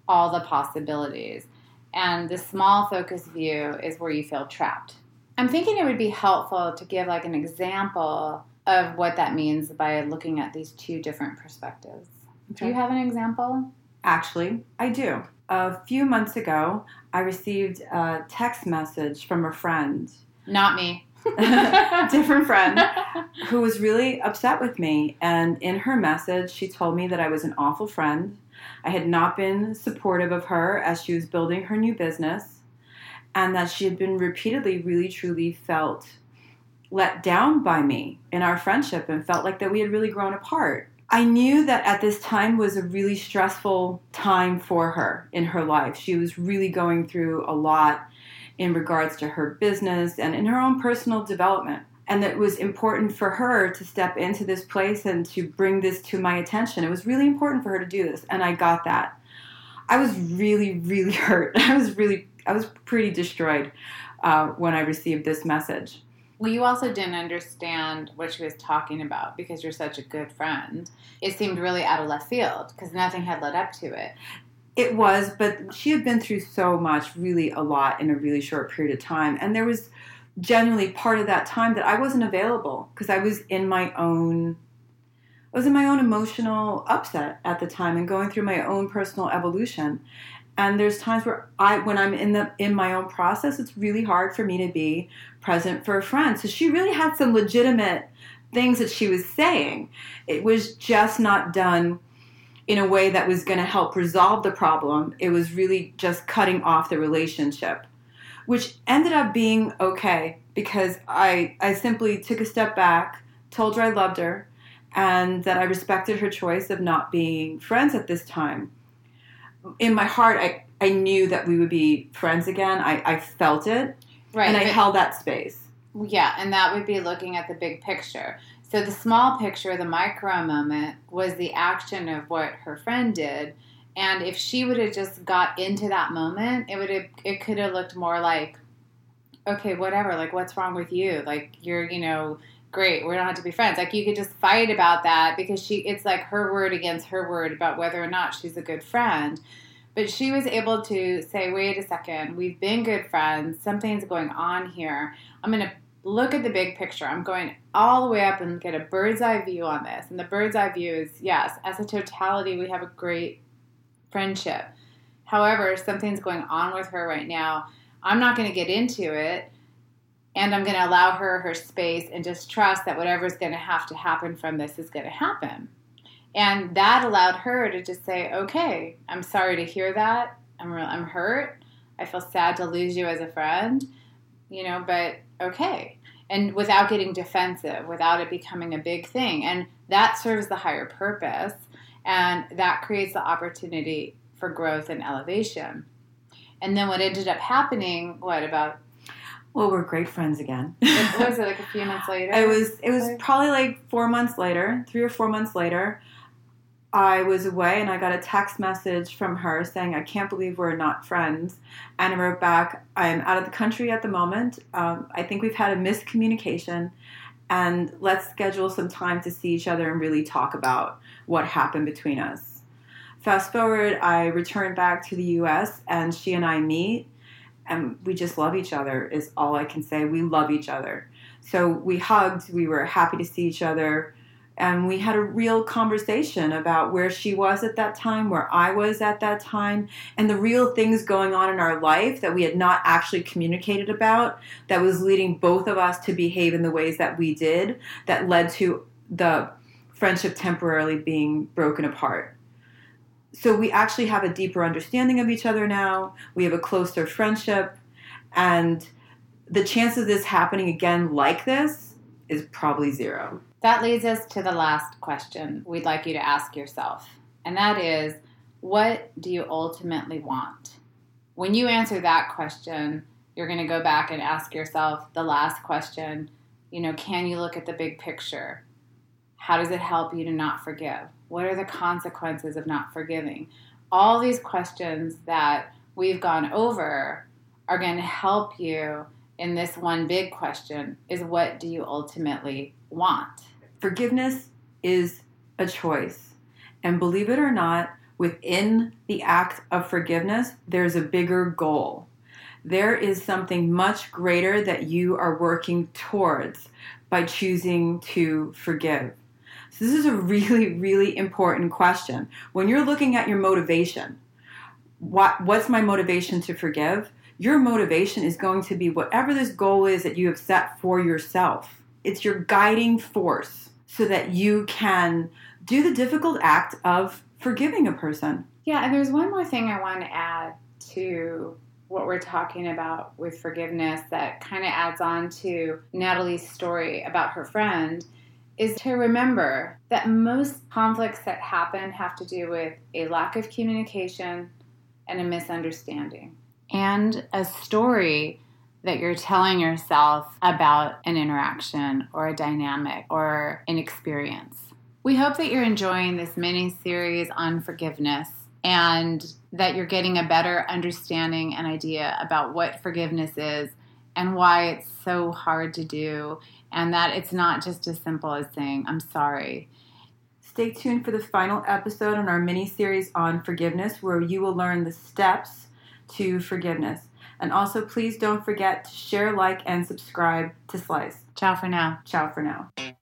all 0.08 0.32
the 0.32 0.40
possibilities, 0.40 1.46
and 1.92 2.28
the 2.28 2.38
small 2.38 2.86
focus 2.88 3.26
view 3.26 3.74
is 3.82 3.98
where 3.98 4.10
you 4.10 4.22
feel 4.22 4.46
trapped. 4.46 4.94
I'm 5.36 5.48
thinking 5.48 5.78
it 5.78 5.84
would 5.84 5.98
be 5.98 6.10
helpful 6.10 6.74
to 6.76 6.84
give 6.84 7.08
like 7.08 7.24
an 7.24 7.34
example 7.34 8.44
of 8.66 8.96
what 8.96 9.16
that 9.16 9.34
means 9.34 9.68
by 9.68 10.02
looking 10.02 10.40
at 10.40 10.52
these 10.52 10.72
two 10.72 11.02
different 11.02 11.38
perspectives. 11.38 12.08
Do 12.52 12.66
you 12.66 12.74
have 12.74 12.90
an 12.90 12.98
example? 12.98 13.70
Actually, 14.04 14.62
I 14.78 14.90
do. 14.90 15.22
A 15.48 15.84
few 15.86 16.04
months 16.04 16.36
ago, 16.36 16.84
I 17.12 17.20
received 17.20 17.80
a 17.80 18.24
text 18.28 18.66
message 18.66 19.26
from 19.26 19.44
a 19.44 19.52
friend, 19.52 20.10
Not 20.46 20.76
me. 20.76 21.06
different 22.10 22.46
friend, 22.46 22.80
who 23.48 23.60
was 23.60 23.80
really 23.80 24.20
upset 24.20 24.60
with 24.60 24.78
me. 24.78 25.16
And 25.20 25.60
in 25.62 25.78
her 25.80 25.96
message, 25.96 26.50
she 26.50 26.68
told 26.68 26.96
me 26.96 27.08
that 27.08 27.20
I 27.20 27.28
was 27.28 27.44
an 27.44 27.54
awful 27.56 27.86
friend. 27.86 28.36
I 28.84 28.90
had 28.90 29.08
not 29.08 29.36
been 29.36 29.74
supportive 29.74 30.32
of 30.32 30.44
her 30.46 30.78
as 30.78 31.02
she 31.02 31.14
was 31.14 31.26
building 31.26 31.64
her 31.64 31.76
new 31.76 31.94
business, 31.94 32.60
and 33.34 33.54
that 33.54 33.70
she 33.70 33.84
had 33.84 33.98
been 33.98 34.18
repeatedly, 34.18 34.82
really, 34.82 35.08
truly 35.08 35.52
felt 35.52 36.06
let 36.90 37.22
down 37.22 37.62
by 37.62 37.82
me 37.82 38.20
in 38.30 38.42
our 38.42 38.56
friendship 38.56 39.08
and 39.08 39.26
felt 39.26 39.44
like 39.44 39.58
that 39.58 39.72
we 39.72 39.80
had 39.80 39.90
really 39.90 40.10
grown 40.10 40.34
apart. 40.34 40.88
I 41.10 41.24
knew 41.24 41.66
that 41.66 41.84
at 41.86 42.00
this 42.00 42.20
time 42.20 42.56
was 42.56 42.76
a 42.76 42.82
really 42.82 43.16
stressful 43.16 44.02
time 44.12 44.58
for 44.58 44.90
her 44.92 45.28
in 45.32 45.44
her 45.44 45.64
life. 45.64 45.96
She 45.96 46.16
was 46.16 46.38
really 46.38 46.68
going 46.68 47.08
through 47.08 47.44
a 47.48 47.54
lot 47.54 48.08
in 48.58 48.72
regards 48.74 49.16
to 49.16 49.28
her 49.28 49.50
business 49.60 50.18
and 50.18 50.34
in 50.34 50.46
her 50.46 50.60
own 50.60 50.80
personal 50.80 51.24
development. 51.24 51.82
And 52.06 52.22
it 52.22 52.36
was 52.36 52.56
important 52.56 53.12
for 53.12 53.30
her 53.30 53.70
to 53.70 53.84
step 53.84 54.16
into 54.16 54.44
this 54.44 54.64
place 54.64 55.06
and 55.06 55.24
to 55.26 55.48
bring 55.48 55.80
this 55.80 56.02
to 56.02 56.20
my 56.20 56.36
attention. 56.36 56.84
It 56.84 56.90
was 56.90 57.06
really 57.06 57.26
important 57.26 57.62
for 57.62 57.70
her 57.70 57.78
to 57.78 57.86
do 57.86 58.04
this, 58.04 58.26
and 58.28 58.42
I 58.42 58.52
got 58.52 58.84
that. 58.84 59.18
I 59.88 59.98
was 59.98 60.16
really, 60.16 60.78
really 60.80 61.12
hurt. 61.28 61.56
I 61.58 61.76
was 61.76 61.96
really, 61.96 62.28
I 62.46 62.52
was 62.52 62.66
pretty 62.84 63.10
destroyed 63.10 63.72
uh, 64.22 64.48
when 64.48 64.74
I 64.74 64.80
received 64.80 65.24
this 65.24 65.44
message. 65.44 66.02
Well, 66.38 66.52
you 66.52 66.64
also 66.64 66.92
didn't 66.92 67.14
understand 67.14 68.10
what 68.16 68.32
she 68.32 68.44
was 68.44 68.54
talking 68.56 69.02
about 69.02 69.36
because 69.36 69.62
you're 69.62 69.72
such 69.72 69.98
a 69.98 70.02
good 70.02 70.32
friend. 70.32 70.90
It 71.22 71.38
seemed 71.38 71.58
really 71.58 71.84
out 71.84 72.00
of 72.00 72.08
left 72.08 72.28
field 72.28 72.72
because 72.74 72.92
nothing 72.92 73.22
had 73.22 73.40
led 73.40 73.54
up 73.54 73.72
to 73.74 73.86
it. 73.86 74.12
It 74.76 74.96
was, 74.96 75.30
but 75.38 75.72
she 75.72 75.90
had 75.90 76.04
been 76.04 76.20
through 76.20 76.40
so 76.40 76.78
much, 76.78 77.14
really 77.16 77.50
a 77.50 77.60
lot 77.60 78.00
in 78.00 78.10
a 78.10 78.16
really 78.16 78.40
short 78.40 78.72
period 78.72 78.92
of 78.92 79.00
time. 79.02 79.38
And 79.40 79.54
there 79.54 79.64
was 79.64 79.90
genuinely 80.40 80.90
part 80.90 81.20
of 81.20 81.26
that 81.26 81.46
time 81.46 81.74
that 81.74 81.84
I 81.84 82.00
wasn't 82.00 82.24
available 82.24 82.90
because 82.92 83.08
I 83.08 83.18
was 83.18 83.40
in 83.42 83.68
my 83.68 83.92
own 83.94 84.56
I 85.52 85.56
was 85.56 85.66
in 85.66 85.72
my 85.72 85.84
own 85.84 86.00
emotional 86.00 86.84
upset 86.88 87.38
at 87.44 87.60
the 87.60 87.68
time 87.68 87.96
and 87.96 88.08
going 88.08 88.28
through 88.28 88.42
my 88.42 88.66
own 88.66 88.88
personal 88.88 89.28
evolution. 89.28 90.00
And 90.58 90.80
there's 90.80 90.98
times 90.98 91.24
where 91.24 91.48
I 91.60 91.78
when 91.78 91.96
I'm 91.96 92.12
in 92.12 92.32
the 92.32 92.50
in 92.58 92.74
my 92.74 92.94
own 92.94 93.08
process, 93.08 93.60
it's 93.60 93.76
really 93.76 94.02
hard 94.02 94.34
for 94.34 94.44
me 94.44 94.66
to 94.66 94.72
be 94.72 95.08
present 95.40 95.84
for 95.84 95.96
a 95.96 96.02
friend. 96.02 96.38
So 96.38 96.48
she 96.48 96.70
really 96.70 96.92
had 96.92 97.16
some 97.16 97.32
legitimate 97.32 98.08
things 98.52 98.80
that 98.80 98.90
she 98.90 99.06
was 99.06 99.24
saying. 99.24 99.90
It 100.26 100.42
was 100.42 100.74
just 100.74 101.20
not 101.20 101.52
done 101.52 102.00
in 102.66 102.78
a 102.78 102.86
way 102.86 103.10
that 103.10 103.28
was 103.28 103.44
going 103.44 103.58
to 103.58 103.64
help 103.64 103.94
resolve 103.94 104.42
the 104.42 104.50
problem. 104.50 105.14
It 105.18 105.30
was 105.30 105.52
really 105.52 105.92
just 105.96 106.26
cutting 106.26 106.62
off 106.62 106.88
the 106.88 106.98
relationship, 106.98 107.86
which 108.46 108.76
ended 108.86 109.12
up 109.12 109.34
being 109.34 109.72
okay 109.80 110.38
because 110.54 110.98
I 111.08 111.56
I 111.60 111.74
simply 111.74 112.18
took 112.18 112.40
a 112.40 112.44
step 112.44 112.74
back, 112.74 113.22
told 113.50 113.76
her 113.76 113.82
I 113.82 113.90
loved 113.90 114.16
her, 114.18 114.48
and 114.94 115.44
that 115.44 115.58
I 115.58 115.64
respected 115.64 116.20
her 116.20 116.30
choice 116.30 116.70
of 116.70 116.80
not 116.80 117.10
being 117.12 117.58
friends 117.60 117.94
at 117.94 118.06
this 118.06 118.24
time. 118.24 118.70
In 119.78 119.94
my 119.94 120.04
heart, 120.04 120.38
I, 120.38 120.64
I 120.80 120.90
knew 120.90 121.28
that 121.28 121.48
we 121.48 121.58
would 121.58 121.70
be 121.70 122.10
friends 122.12 122.46
again. 122.46 122.80
I, 122.80 123.02
I 123.04 123.20
felt 123.20 123.66
it. 123.66 123.96
Right. 124.32 124.48
And 124.48 124.56
I 124.56 124.64
held 124.64 124.94
that 124.94 125.14
space. 125.14 125.58
Yeah, 126.06 126.34
and 126.38 126.52
that 126.52 126.74
would 126.74 126.86
be 126.86 127.00
looking 127.00 127.36
at 127.36 127.46
the 127.46 127.54
big 127.54 127.80
picture. 127.80 128.38
So 128.70 128.82
the 128.82 128.90
small 128.90 129.38
picture, 129.38 129.76
the 129.76 129.84
micro 129.84 130.42
moment, 130.42 130.96
was 131.10 131.34
the 131.34 131.52
action 131.52 132.08
of 132.08 132.28
what 132.28 132.52
her 132.64 132.76
friend 132.76 133.14
did. 133.14 133.54
And 133.96 134.24
if 134.24 134.36
she 134.36 134.64
would 134.64 134.78
have 134.78 134.92
just 134.92 135.24
got 135.24 135.58
into 135.58 135.88
that 135.88 136.12
moment, 136.12 136.68
it 136.68 136.76
would 136.76 136.90
have 136.90 137.06
it 137.22 137.40
could 137.40 137.58
have 137.58 137.72
looked 137.72 137.94
more 137.94 138.20
like, 138.20 138.58
okay, 139.46 139.74
whatever, 139.74 140.16
like 140.16 140.32
what's 140.32 140.56
wrong 140.56 140.74
with 140.74 140.92
you? 140.92 141.22
Like 141.24 141.56
you're, 141.62 141.88
you 141.88 142.00
know, 142.00 142.38
great, 142.72 143.06
we 143.06 143.14
don't 143.14 143.26
have 143.26 143.36
to 143.36 143.42
be 143.42 143.52
friends. 143.52 143.78
Like 143.78 143.94
you 143.94 144.04
could 144.04 144.16
just 144.16 144.32
fight 144.40 144.70
about 144.70 145.04
that 145.04 145.36
because 145.36 145.62
she 145.62 145.76
it's 145.76 146.04
like 146.04 146.22
her 146.22 146.52
word 146.52 146.72
against 146.72 147.06
her 147.08 147.28
word 147.28 147.52
about 147.52 147.78
whether 147.78 148.02
or 148.02 148.08
not 148.08 148.34
she's 148.34 148.56
a 148.56 148.62
good 148.62 148.82
friend. 148.82 149.40
But 149.94 150.10
she 150.10 150.32
was 150.32 150.44
able 150.46 150.82
to 150.82 151.22
say, 151.22 151.52
wait 151.52 151.78
a 151.78 151.86
second, 151.86 152.36
we've 152.36 152.58
been 152.58 152.82
good 152.82 153.06
friends. 153.06 153.62
Something's 153.62 154.04
going 154.04 154.30
on 154.30 154.70
here. 154.70 155.14
I'm 155.44 155.52
going 155.52 155.62
to 155.62 155.72
look 156.04 156.34
at 156.34 156.42
the 156.42 156.50
big 156.50 156.76
picture. 156.76 157.06
I'm 157.06 157.24
going 157.24 157.56
all 157.72 158.04
the 158.04 158.10
way 158.10 158.24
up 158.24 158.40
and 158.40 158.60
get 158.60 158.74
a 158.74 158.80
bird's 158.80 159.22
eye 159.22 159.42
view 159.44 159.64
on 159.64 159.82
this. 159.82 160.06
And 160.10 160.18
the 160.18 160.24
bird's 160.24 160.54
eye 160.54 160.70
view 160.70 160.94
is 160.94 161.10
yes, 161.20 161.58
as 161.64 161.80
a 161.80 161.84
totality, 161.84 162.56
we 162.58 162.68
have 162.68 162.82
a 162.82 162.90
great 162.94 163.40
friendship. 164.12 164.66
However, 165.24 165.76
something's 165.76 166.20
going 166.20 166.42
on 166.42 166.74
with 166.74 166.86
her 166.88 167.08
right 167.08 167.26
now. 167.26 167.66
I'm 168.02 168.20
not 168.20 168.36
going 168.36 168.48
to 168.48 168.54
get 168.54 168.68
into 168.68 169.14
it. 169.14 169.50
And 170.36 170.54
I'm 170.54 170.62
going 170.62 170.76
to 170.76 170.86
allow 170.86 171.12
her 171.12 171.40
her 171.40 171.54
space 171.54 172.10
and 172.12 172.22
just 172.22 172.50
trust 172.50 172.84
that 172.84 172.98
whatever's 172.98 173.36
going 173.36 173.52
to 173.52 173.58
have 173.58 173.86
to 173.86 173.94
happen 173.94 174.36
from 174.36 174.58
this 174.58 174.78
is 174.78 174.90
going 174.90 175.04
to 175.04 175.10
happen. 175.10 175.68
And 176.34 176.74
that 176.74 177.04
allowed 177.04 177.36
her 177.36 177.70
to 177.70 177.82
just 177.82 178.04
say, 178.04 178.32
okay, 178.32 178.96
I'm 179.08 179.22
sorry 179.22 179.56
to 179.56 179.64
hear 179.64 179.94
that. 179.94 180.36
I'm, 180.58 180.72
real, 180.72 180.84
I'm 180.84 181.04
hurt. 181.04 181.62
I 181.98 182.04
feel 182.04 182.20
sad 182.20 182.56
to 182.56 182.66
lose 182.66 182.96
you 182.96 183.06
as 183.06 183.20
a 183.20 183.28
friend, 183.28 183.84
you 184.48 184.62
know, 184.64 184.82
but 184.86 185.16
okay. 185.40 185.98
And 186.30 186.54
without 186.54 186.88
getting 186.88 187.12
defensive, 187.12 187.86
without 187.86 188.20
it 188.20 188.30
becoming 188.30 188.74
a 188.74 188.78
big 188.78 189.06
thing. 189.06 189.44
And 189.44 189.66
that 189.88 190.18
serves 190.18 190.46
the 190.46 190.56
higher 190.56 190.86
purpose. 190.86 191.52
And 192.04 192.44
that 192.56 192.82
creates 192.82 193.12
the 193.12 193.24
opportunity 193.24 194.16
for 194.34 194.48
growth 194.48 194.90
and 194.90 195.02
elevation. 195.02 195.86
And 196.62 196.76
then 196.76 196.88
what 196.88 197.00
ended 197.00 197.28
up 197.28 197.38
happening, 197.38 198.16
what, 198.20 198.42
about 198.42 198.78
well, 199.54 199.70
we're 199.70 199.82
great 199.82 200.08
friends 200.08 200.40
again. 200.40 200.74
was 200.82 201.38
it 201.38 201.38
like 201.46 201.60
a 201.60 201.66
few 201.66 201.84
months 201.84 202.08
later? 202.08 202.32
It 202.32 202.48
was. 202.48 202.72
It 202.82 202.90
was 202.90 203.08
probably 203.20 203.50
like 203.50 203.88
four 203.88 204.08
months 204.08 204.36
later, 204.36 204.84
three 204.88 205.02
or 205.02 205.08
four 205.08 205.28
months 205.28 205.54
later. 205.54 206.02
I 206.94 207.24
was 207.24 207.44
away 207.44 207.80
and 207.80 207.90
I 207.90 207.96
got 207.96 208.14
a 208.14 208.18
text 208.18 208.60
message 208.60 209.16
from 209.16 209.34
her 209.34 209.64
saying, 209.64 209.96
I 209.96 210.02
can't 210.02 210.30
believe 210.30 210.58
we're 210.58 210.76
not 210.76 211.04
friends. 211.04 211.56
And 211.98 212.14
I 212.14 212.16
wrote 212.16 212.40
back, 212.40 212.86
I'm 212.94 213.20
out 213.22 213.36
of 213.36 213.44
the 213.44 213.50
country 213.50 213.90
at 213.90 214.00
the 214.00 214.06
moment. 214.06 214.60
Um, 214.74 215.08
I 215.12 215.24
think 215.24 215.42
we've 215.42 215.56
had 215.56 215.76
a 215.76 215.80
miscommunication 215.80 216.92
and 217.50 217.92
let's 217.98 218.30
schedule 218.30 218.70
some 218.70 218.88
time 218.88 219.20
to 219.22 219.30
see 219.32 219.48
each 219.48 219.66
other 219.66 219.90
and 219.90 220.00
really 220.00 220.22
talk 220.22 220.54
about 220.54 221.00
what 221.26 221.44
happened 221.44 221.84
between 221.84 222.20
us. 222.20 222.60
Fast 223.18 223.50
forward, 223.50 223.98
I 224.00 224.26
return 224.26 224.76
back 224.76 225.04
to 225.08 225.16
the 225.16 225.24
US 225.40 225.80
and 225.88 226.14
she 226.14 226.34
and 226.34 226.46
I 226.46 226.60
meet 226.60 227.08
and 227.66 227.98
we 228.04 228.14
just 228.14 228.38
love 228.38 228.54
each 228.54 228.72
other, 228.72 229.08
is 229.08 229.32
all 229.36 229.56
I 229.56 229.64
can 229.64 229.82
say. 229.82 230.04
We 230.04 230.22
love 230.22 230.52
each 230.52 230.68
other. 230.68 231.10
So 231.40 231.68
we 231.68 231.98
hugged, 231.98 232.52
we 232.52 232.68
were 232.68 232.84
happy 232.84 233.16
to 233.16 233.24
see 233.24 233.42
each 233.42 233.62
other 233.62 234.13
and 234.56 234.86
we 234.86 234.98
had 234.98 235.16
a 235.16 235.20
real 235.20 235.64
conversation 235.64 236.52
about 236.52 236.92
where 236.92 237.10
she 237.10 237.34
was 237.34 237.64
at 237.64 237.76
that 237.76 237.96
time, 237.96 238.30
where 238.30 238.52
I 238.54 238.70
was 238.70 239.00
at 239.00 239.18
that 239.20 239.40
time, 239.40 239.88
and 240.16 240.30
the 240.30 240.36
real 240.36 240.74
things 240.74 241.02
going 241.02 241.34
on 241.34 241.52
in 241.52 241.58
our 241.58 241.80
life 241.80 242.20
that 242.20 242.34
we 242.34 242.44
had 242.44 242.56
not 242.56 242.80
actually 242.84 243.22
communicated 243.22 243.90
about 243.90 244.38
that 244.68 244.80
was 244.80 245.02
leading 245.02 245.38
both 245.38 245.66
of 245.66 245.76
us 245.76 245.98
to 246.06 246.12
behave 246.12 246.54
in 246.54 246.62
the 246.62 246.70
ways 246.70 246.98
that 246.98 247.18
we 247.18 247.34
did 247.34 247.80
that 248.06 248.28
led 248.28 248.50
to 248.50 248.86
the 249.10 249.50
friendship 249.92 250.34
temporarily 250.36 250.96
being 250.96 251.44
broken 251.46 251.84
apart. 251.84 252.36
So 253.32 253.56
we 253.56 253.72
actually 253.72 254.06
have 254.06 254.22
a 254.22 254.32
deeper 254.32 254.64
understanding 254.64 255.18
of 255.18 255.28
each 255.28 255.44
other 255.44 255.66
now. 255.66 256.14
We 256.36 256.44
have 256.44 256.52
a 256.52 256.58
closer 256.58 257.06
friendship 257.06 257.76
and 258.32 258.86
the 259.48 259.64
chance 259.64 259.96
of 259.96 260.06
this 260.06 260.24
happening 260.24 260.68
again 260.68 261.14
like 261.14 261.44
this 261.44 261.93
is 262.28 262.46
probably 262.52 262.90
zero. 262.90 263.40
That 263.62 263.82
leads 263.82 264.04
us 264.04 264.26
to 264.26 264.42
the 264.42 264.52
last 264.52 265.00
question 265.00 265.64
we'd 265.66 265.84
like 265.84 266.06
you 266.06 266.12
to 266.14 266.26
ask 266.26 266.56
yourself, 266.56 267.08
and 267.44 267.56
that 267.56 267.78
is 267.78 268.14
what 268.60 269.12
do 269.20 269.30
you 269.30 269.44
ultimately 269.48 270.20
want? 270.20 270.76
When 271.34 271.54
you 271.54 271.68
answer 271.68 272.00
that 272.00 272.32
question, 272.34 273.04
you're 273.36 273.46
going 273.46 273.58
to 273.58 273.66
go 273.66 273.82
back 273.82 274.10
and 274.10 274.22
ask 274.22 274.54
yourself 274.54 275.12
the 275.12 275.22
last 275.22 275.62
question 275.62 276.30
you 276.74 276.80
know, 276.80 276.92
can 276.94 277.28
you 277.28 277.38
look 277.38 277.56
at 277.56 277.66
the 277.66 277.72
big 277.72 278.00
picture? 278.00 278.64
How 279.36 279.58
does 279.58 279.70
it 279.70 279.78
help 279.78 280.12
you 280.12 280.24
to 280.24 280.32
not 280.32 280.64
forgive? 280.64 281.06
What 281.28 281.44
are 281.44 281.54
the 281.54 281.64
consequences 281.64 282.56
of 282.56 282.66
not 282.66 282.92
forgiving? 282.92 283.46
All 283.92 284.18
these 284.18 284.40
questions 284.40 285.18
that 285.26 285.72
we've 285.94 286.20
gone 286.20 286.50
over 286.50 287.28
are 287.68 287.78
going 287.78 287.94
to 287.94 288.02
help 288.02 288.58
you 288.58 289.06
in 289.38 289.54
this 289.54 289.76
one 289.76 290.06
big 290.06 290.30
question 290.30 290.96
is 291.08 291.22
what 291.22 291.58
do 291.58 291.66
you 291.66 291.84
ultimately 291.84 292.74
want? 292.90 293.28
Forgiveness 293.80 294.48
is 294.82 295.22
a 295.58 295.66
choice. 295.66 296.30
And 296.82 296.98
believe 296.98 297.30
it 297.30 297.38
or 297.38 297.50
not, 297.50 297.90
within 298.18 298.94
the 299.06 299.22
act 299.22 299.62
of 299.70 299.88
forgiveness, 299.88 300.52
there's 300.68 300.94
a 300.94 301.00
bigger 301.00 301.46
goal. 301.46 302.06
There 302.64 302.94
is 302.94 303.22
something 303.22 303.72
much 303.72 304.10
greater 304.10 304.62
that 304.62 304.84
you 304.84 305.16
are 305.16 305.38
working 305.38 305.88
towards 305.88 306.68
by 307.10 307.24
choosing 307.24 308.00
to 308.00 308.52
forgive. 308.54 309.12
So, 309.70 309.84
this 309.84 309.94
is 309.94 310.06
a 310.06 310.12
really, 310.34 310.74
really 310.74 311.16
important 311.16 311.72
question. 311.72 312.28
When 312.52 312.68
you're 312.68 312.84
looking 312.84 313.16
at 313.16 313.28
your 313.28 313.38
motivation, 313.38 314.18
what, 314.98 315.40
what's 315.42 315.68
my 315.68 315.80
motivation 315.80 316.40
to 316.42 316.54
forgive? 316.54 317.10
Your 317.38 317.58
motivation 317.58 318.22
is 318.22 318.36
going 318.36 318.62
to 318.64 318.76
be 318.76 318.90
whatever 318.90 319.34
this 319.34 319.50
goal 319.50 319.86
is 319.86 320.02
that 320.04 320.16
you 320.16 320.28
have 320.28 320.38
set 320.38 320.78
for 320.80 321.00
yourself. 321.00 321.82
It's 322.04 322.24
your 322.24 322.40
guiding 322.40 322.98
force 322.98 323.70
so 323.86 324.06
that 324.06 324.30
you 324.30 324.66
can 324.66 325.30
do 325.64 325.82
the 325.82 325.94
difficult 325.94 326.38
act 326.42 326.76
of 326.84 327.22
forgiving 327.40 327.88
a 327.88 327.92
person. 327.92 328.46
Yeah, 328.64 328.84
and 328.84 328.94
there's 328.94 329.10
one 329.10 329.30
more 329.30 329.44
thing 329.44 329.68
I 329.68 329.80
want 329.80 330.00
to 330.00 330.14
add 330.14 330.54
to 330.90 331.56
what 331.88 332.06
we're 332.06 332.18
talking 332.18 332.68
about 332.68 333.18
with 333.18 333.38
forgiveness 333.38 334.00
that 334.10 334.40
kind 334.40 334.64
of 334.64 334.70
adds 334.70 335.00
on 335.00 335.28
to 335.28 335.80
Natalie's 335.92 336.48
story 336.48 337.02
about 337.04 337.30
her 337.30 337.44
friend 337.44 338.04
is 338.56 338.76
to 338.76 338.92
remember 338.92 339.78
that 339.88 340.08
most 340.08 340.58
conflicts 340.70 341.20
that 341.20 341.40
happen 341.40 341.90
have 341.90 342.14
to 342.16 342.24
do 342.24 342.48
with 342.48 342.74
a 342.94 343.08
lack 343.08 343.36
of 343.36 343.50
communication 343.50 344.50
and 345.08 345.20
a 345.20 345.24
misunderstanding. 345.24 346.36
And 346.74 347.24
a 347.32 347.44
story 347.44 348.40
that 348.82 348.98
you're 348.98 349.14
telling 349.14 349.60
yourself 349.60 350.36
about 350.42 350.96
an 351.06 351.16
interaction 351.16 352.08
or 352.12 352.26
a 352.26 352.34
dynamic 352.34 353.06
or 353.08 353.62
an 353.68 353.78
experience. 353.78 354.58
We 355.04 355.14
hope 355.14 355.36
that 355.36 355.52
you're 355.52 355.62
enjoying 355.62 356.16
this 356.16 356.36
mini 356.36 356.76
series 356.82 357.28
on 357.36 357.62
forgiveness 357.62 358.28
and 358.64 359.24
that 359.52 359.76
you're 359.76 359.86
getting 359.86 360.18
a 360.18 360.26
better 360.26 360.66
understanding 360.68 361.54
and 361.54 361.64
idea 361.64 362.18
about 362.20 362.54
what 362.54 362.82
forgiveness 362.82 363.30
is 363.36 363.70
and 364.16 364.34
why 364.34 364.70
it's 364.70 364.88
so 365.04 365.30
hard 365.30 365.74
to 365.74 365.84
do, 365.84 366.38
and 366.72 366.92
that 366.92 367.16
it's 367.16 367.32
not 367.32 367.64
just 367.64 367.86
as 367.86 367.98
simple 367.98 368.32
as 368.32 368.46
saying, 368.54 368.84
I'm 368.86 369.00
sorry. 369.00 369.68
Stay 370.40 370.70
tuned 370.70 371.04
for 371.04 371.10
the 371.10 371.18
final 371.18 371.62
episode 371.66 372.16
on 372.16 372.28
our 372.28 372.38
mini 372.38 372.66
series 372.66 373.10
on 373.14 373.42
forgiveness, 373.42 374.02
where 374.02 374.20
you 374.20 374.40
will 374.40 374.54
learn 374.54 374.84
the 374.84 374.92
steps 374.92 375.63
to 376.08 376.40
forgiveness. 376.40 377.00
And 377.40 377.52
also, 377.52 377.84
please 377.84 378.16
don't 378.16 378.44
forget 378.44 378.84
to 378.84 378.90
share, 378.90 379.36
like, 379.36 379.60
and 379.66 379.86
subscribe 379.86 380.52
to 380.68 380.78
Slice. 380.78 381.18
Ciao 381.36 381.54
for 381.54 381.68
now. 381.68 381.98
Ciao 382.04 382.28
for 382.28 382.42
now. 382.42 382.93